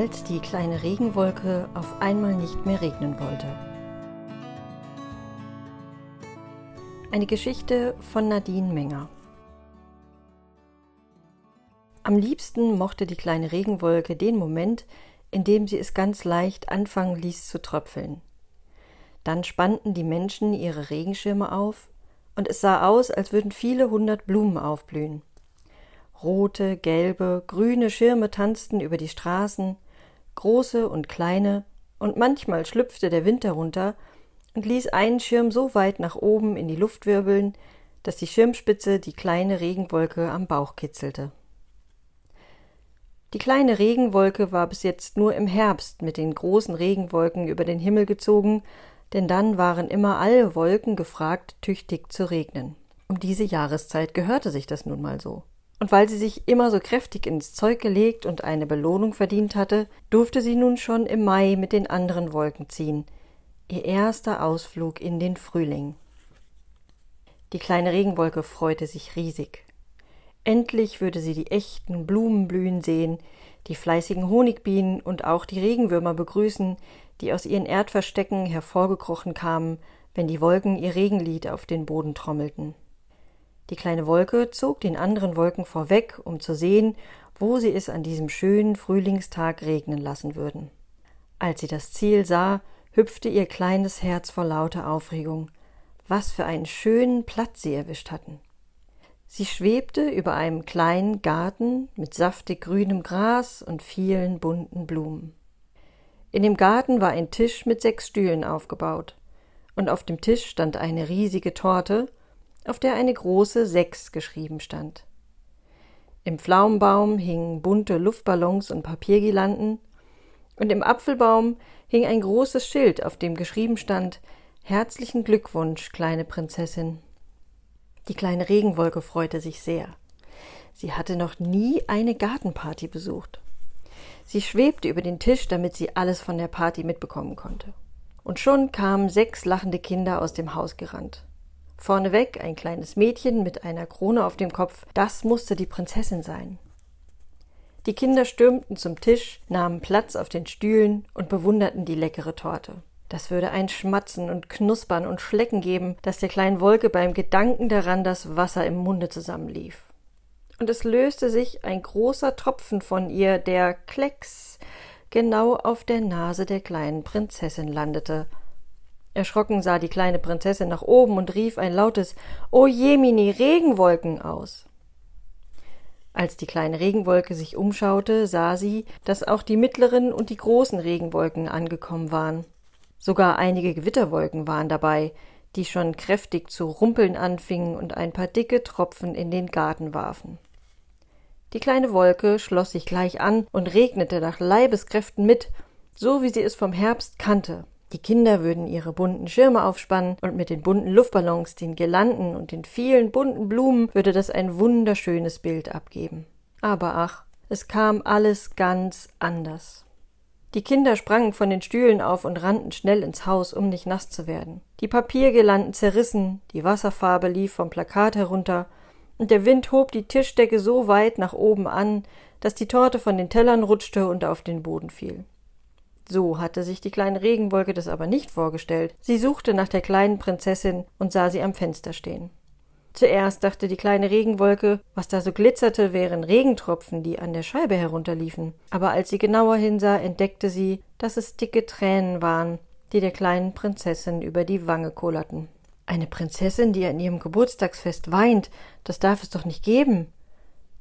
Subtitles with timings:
[0.00, 3.46] als die kleine Regenwolke auf einmal nicht mehr regnen wollte.
[7.12, 9.10] Eine Geschichte von Nadine Menger.
[12.02, 14.86] Am liebsten mochte die kleine Regenwolke den Moment,
[15.30, 18.22] in dem sie es ganz leicht anfangen ließ zu tröpfeln.
[19.22, 21.90] Dann spannten die Menschen ihre Regenschirme auf,
[22.36, 25.20] und es sah aus, als würden viele hundert Blumen aufblühen.
[26.22, 29.76] Rote, gelbe, grüne Schirme tanzten über die Straßen,
[30.34, 31.64] große und kleine,
[31.98, 33.94] und manchmal schlüpfte der Wind darunter
[34.54, 37.54] und ließ einen Schirm so weit nach oben in die Luft wirbeln,
[38.02, 41.30] dass die Schirmspitze die kleine Regenwolke am Bauch kitzelte.
[43.32, 47.78] Die kleine Regenwolke war bis jetzt nur im Herbst mit den großen Regenwolken über den
[47.78, 48.62] Himmel gezogen,
[49.12, 52.74] denn dann waren immer alle Wolken gefragt, tüchtig zu regnen.
[53.08, 55.44] Um diese Jahreszeit gehörte sich das nun mal so.
[55.80, 59.88] Und weil sie sich immer so kräftig ins Zeug gelegt und eine Belohnung verdient hatte,
[60.10, 63.06] durfte sie nun schon im Mai mit den anderen Wolken ziehen.
[63.68, 65.94] Ihr erster Ausflug in den Frühling.
[67.54, 69.64] Die kleine Regenwolke freute sich riesig.
[70.44, 73.18] Endlich würde sie die echten Blumen blühen sehen,
[73.66, 76.76] die fleißigen Honigbienen und auch die Regenwürmer begrüßen,
[77.20, 79.78] die aus ihren Erdverstecken hervorgekrochen kamen,
[80.14, 82.74] wenn die Wolken ihr Regenlied auf den Boden trommelten.
[83.70, 86.96] Die kleine Wolke zog den anderen Wolken vorweg, um zu sehen,
[87.36, 90.70] wo sie es an diesem schönen Frühlingstag regnen lassen würden.
[91.38, 92.60] Als sie das Ziel sah,
[92.92, 95.50] hüpfte ihr kleines Herz vor lauter Aufregung.
[96.08, 98.40] Was für einen schönen Platz sie erwischt hatten.
[99.28, 105.34] Sie schwebte über einem kleinen Garten mit saftig grünem Gras und vielen bunten Blumen.
[106.32, 109.16] In dem Garten war ein Tisch mit sechs Stühlen aufgebaut,
[109.76, 112.08] und auf dem Tisch stand eine riesige Torte,
[112.66, 115.04] auf der eine große Sechs geschrieben stand.
[116.24, 119.78] Im Pflaumenbaum hingen bunte Luftballons und Papiergirlanden,
[120.56, 121.56] und im Apfelbaum
[121.88, 124.20] hing ein großes Schild, auf dem geschrieben stand
[124.62, 126.98] Herzlichen Glückwunsch, kleine Prinzessin.
[128.08, 129.88] Die kleine Regenwolke freute sich sehr.
[130.74, 133.40] Sie hatte noch nie eine Gartenparty besucht.
[134.24, 137.72] Sie schwebte über den Tisch, damit sie alles von der Party mitbekommen konnte.
[138.22, 141.24] Und schon kamen sechs lachende Kinder aus dem Haus gerannt.
[141.80, 146.58] Vorneweg ein kleines Mädchen mit einer Krone auf dem Kopf, das musste die Prinzessin sein.
[147.86, 152.82] Die Kinder stürmten zum Tisch, nahmen Platz auf den Stühlen und bewunderten die leckere Torte.
[153.08, 157.70] Das würde ein Schmatzen und Knuspern und Schlecken geben, dass der kleinen Wolke beim Gedanken
[157.70, 159.82] daran das Wasser im Munde zusammenlief.
[160.60, 164.58] Und es löste sich ein großer Tropfen von ihr, der Klecks
[165.08, 168.26] genau auf der Nase der kleinen Prinzessin landete,
[169.20, 172.14] Erschrocken sah die kleine Prinzessin nach oben und rief ein lautes
[172.50, 174.64] O Jemini, Regenwolken aus.
[176.14, 180.78] Als die kleine Regenwolke sich umschaute, sah sie, dass auch die mittleren und die großen
[180.78, 182.46] Regenwolken angekommen waren.
[182.98, 185.12] Sogar einige Gewitterwolken waren dabei,
[185.54, 190.38] die schon kräftig zu rumpeln anfingen und ein paar dicke Tropfen in den Garten warfen.
[191.52, 195.50] Die kleine Wolke schloss sich gleich an und regnete nach Leibeskräften mit,
[195.94, 197.64] so wie sie es vom Herbst kannte.
[197.92, 202.52] Die Kinder würden ihre bunten Schirme aufspannen und mit den bunten Luftballons, den Girlanden und
[202.52, 206.26] den vielen bunten Blumen würde das ein wunderschönes Bild abgeben.
[206.60, 209.84] Aber ach, es kam alles ganz anders.
[210.54, 214.10] Die Kinder sprangen von den Stühlen auf und rannten schnell ins Haus, um nicht nass
[214.10, 214.60] zu werden.
[214.80, 218.66] Die Papiergirlanden zerrissen, die Wasserfarbe lief vom Plakat herunter,
[219.18, 222.04] und der Wind hob die Tischdecke so weit nach oben an,
[222.40, 225.24] dass die Torte von den Tellern rutschte und auf den Boden fiel.
[226.10, 228.94] So hatte sich die kleine Regenwolke das aber nicht vorgestellt.
[229.00, 232.30] Sie suchte nach der kleinen Prinzessin und sah sie am Fenster stehen.
[232.92, 237.76] Zuerst dachte die kleine Regenwolke, was da so glitzerte, wären Regentropfen, die an der Scheibe
[237.76, 238.54] herunterliefen.
[238.70, 242.58] Aber als sie genauer hinsah, entdeckte sie, dass es dicke Tränen waren,
[242.92, 245.48] die der kleinen Prinzessin über die Wange kullerten.
[245.86, 248.50] Eine Prinzessin, die an ihrem Geburtstagsfest weint,
[248.82, 250.12] das darf es doch nicht geben.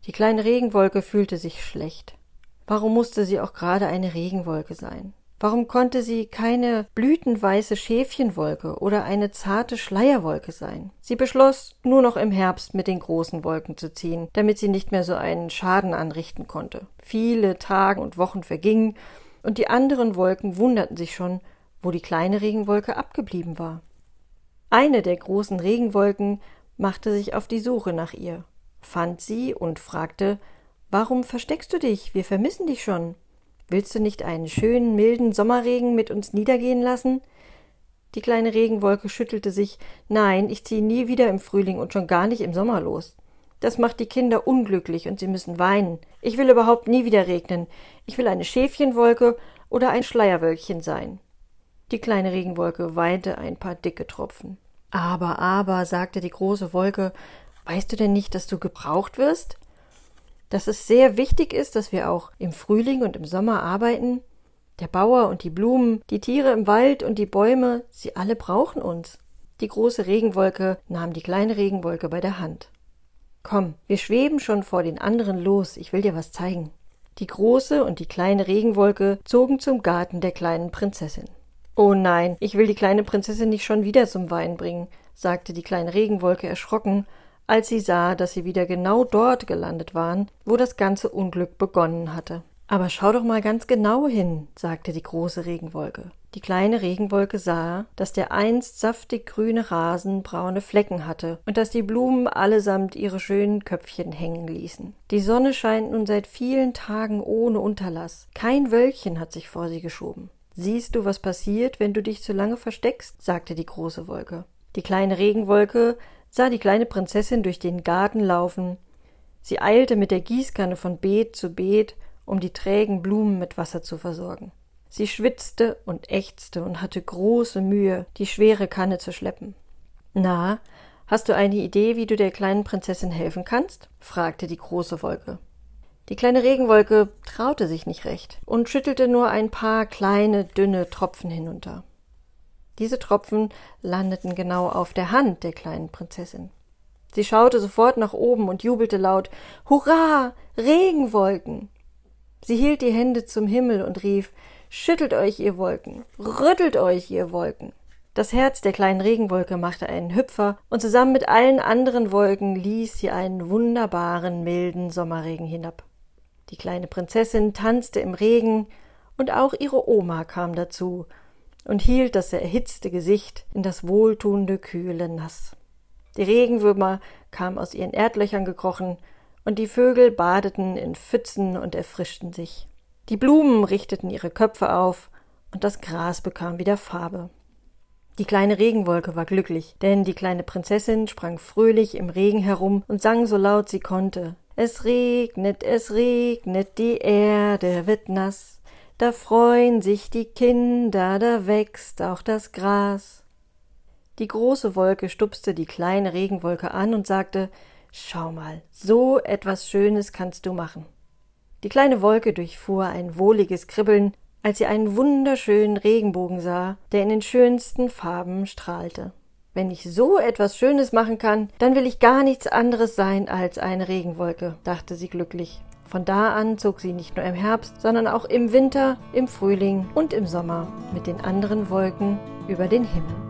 [0.06, 2.16] Die kleine Regenwolke fühlte sich schlecht.
[2.66, 5.14] Warum musste sie auch gerade eine Regenwolke sein?
[5.42, 10.92] Warum konnte sie keine blütenweiße Schäfchenwolke oder eine zarte Schleierwolke sein?
[11.00, 14.92] Sie beschloss, nur noch im Herbst mit den großen Wolken zu ziehen, damit sie nicht
[14.92, 16.88] mehr so einen Schaden anrichten konnte.
[17.02, 18.96] Viele Tage und Wochen vergingen,
[19.42, 21.40] und die anderen Wolken wunderten sich schon,
[21.82, 23.82] wo die kleine Regenwolke abgeblieben war.
[24.70, 26.42] Eine der großen Regenwolken
[26.76, 28.44] machte sich auf die Suche nach ihr,
[28.82, 30.38] fand sie und fragte
[30.92, 32.14] Warum versteckst du dich?
[32.14, 33.16] Wir vermissen dich schon.
[33.70, 37.22] Willst du nicht einen schönen, milden Sommerregen mit uns niedergehen lassen?
[38.16, 39.78] Die kleine Regenwolke schüttelte sich.
[40.08, 43.16] Nein, ich ziehe nie wieder im Frühling und schon gar nicht im Sommer los.
[43.60, 46.00] Das macht die Kinder unglücklich und sie müssen weinen.
[46.22, 47.68] Ich will überhaupt nie wieder regnen.
[48.06, 49.38] Ich will eine Schäfchenwolke
[49.70, 51.20] oder ein Schleierwölkchen sein.
[51.92, 54.58] Die kleine Regenwolke weinte ein paar dicke Tropfen.
[54.92, 57.14] Aber, aber, sagte die große Wolke,
[57.66, 59.58] weißt du denn nicht, dass du gebraucht wirst?
[60.50, 64.22] Dass es sehr wichtig ist, dass wir auch im Frühling und im Sommer arbeiten?
[64.80, 68.82] Der Bauer und die Blumen, die Tiere im Wald und die Bäume, sie alle brauchen
[68.82, 69.18] uns.
[69.62, 72.70] Die große Regenwolke nahm die kleine Regenwolke bei der Hand.
[73.44, 76.72] Komm, wir schweben schon vor den anderen los, ich will dir was zeigen.
[77.20, 81.26] Die große und die kleine Regenwolke zogen zum Garten der kleinen Prinzessin.
[81.76, 85.64] Oh nein, ich will die kleine Prinzessin nicht schon wieder zum Wein bringen, sagte die
[85.64, 87.06] kleine Regenwolke erschrocken,
[87.50, 92.16] als sie sah, dass sie wieder genau dort gelandet waren, wo das ganze Unglück begonnen
[92.16, 92.44] hatte.
[92.68, 96.12] Aber schau doch mal ganz genau hin, sagte die große Regenwolke.
[96.36, 101.72] Die kleine Regenwolke sah, dass der einst saftig grüne Rasen braune Flecken hatte und dass
[101.72, 104.94] die Blumen allesamt ihre schönen Köpfchen hängen ließen.
[105.10, 108.28] Die Sonne scheint nun seit vielen Tagen ohne Unterlass.
[108.36, 110.30] Kein Wölkchen hat sich vor sie geschoben.
[110.56, 113.24] Siehst du, was passiert, wenn du dich zu lange versteckst?
[113.24, 114.46] sagte die große Wolke.
[114.76, 115.98] Die kleine Regenwolke
[116.30, 118.78] sah die kleine Prinzessin durch den Garten laufen.
[119.42, 121.96] Sie eilte mit der Gießkanne von Beet zu Beet
[122.30, 124.52] um die trägen Blumen mit Wasser zu versorgen.
[124.88, 129.56] Sie schwitzte und ächzte und hatte große Mühe, die schwere Kanne zu schleppen.
[130.14, 130.60] Na,
[131.08, 133.90] hast du eine Idee, wie du der kleinen Prinzessin helfen kannst?
[134.00, 135.40] fragte die große Wolke.
[136.10, 141.32] Die kleine Regenwolke traute sich nicht recht und schüttelte nur ein paar kleine, dünne Tropfen
[141.32, 141.84] hinunter.
[142.80, 143.50] Diese Tropfen
[143.82, 146.50] landeten genau auf der Hand der kleinen Prinzessin.
[147.14, 149.30] Sie schaute sofort nach oben und jubelte laut
[149.70, 150.34] Hurra.
[150.58, 151.70] Regenwolken.
[152.44, 154.32] Sie hielt die Hände zum Himmel und rief
[154.70, 157.74] Schüttelt euch, ihr Wolken, rüttelt euch, ihr Wolken.
[158.14, 163.00] Das Herz der kleinen Regenwolke machte einen Hüpfer, und zusammen mit allen anderen Wolken ließ
[163.00, 165.84] sie einen wunderbaren, milden Sommerregen hinab.
[166.50, 168.68] Die kleine Prinzessin tanzte im Regen,
[169.18, 171.06] und auch ihre Oma kam dazu
[171.66, 175.56] und hielt das erhitzte Gesicht in das wohltuende, kühle Nass.
[176.18, 177.00] Die Regenwürmer
[177.32, 178.98] kamen aus ihren Erdlöchern gekrochen
[179.46, 182.68] und die Vögel badeten in Pfützen und erfrischten sich.
[183.10, 185.10] Die Blumen richteten ihre Köpfe auf,
[185.52, 187.30] und das Gras bekam wieder Farbe.
[188.20, 193.02] Die kleine Regenwolke war glücklich, denn die kleine Prinzessin sprang fröhlich im Regen herum und
[193.02, 194.36] sang so laut sie konnte.
[194.56, 198.59] Es regnet, es regnet, die Erde wird nass,
[199.00, 203.24] da freuen sich die Kinder, da wächst auch das Gras.
[204.20, 207.50] Die große Wolke stupste die kleine Regenwolke an und sagte
[207.92, 210.86] Schau mal, so etwas Schönes kannst du machen.
[211.64, 214.14] Die kleine Wolke durchfuhr ein wohliges Kribbeln,
[214.44, 219.14] als sie einen wunderschönen Regenbogen sah, der in den schönsten Farben strahlte.
[219.54, 223.58] Wenn ich so etwas Schönes machen kann, dann will ich gar nichts anderes sein als
[223.58, 225.62] eine Regenwolke, dachte sie glücklich.
[225.90, 229.90] Von da an zog sie nicht nur im Herbst, sondern auch im Winter, im Frühling
[229.96, 233.29] und im Sommer mit den anderen Wolken über den Himmel.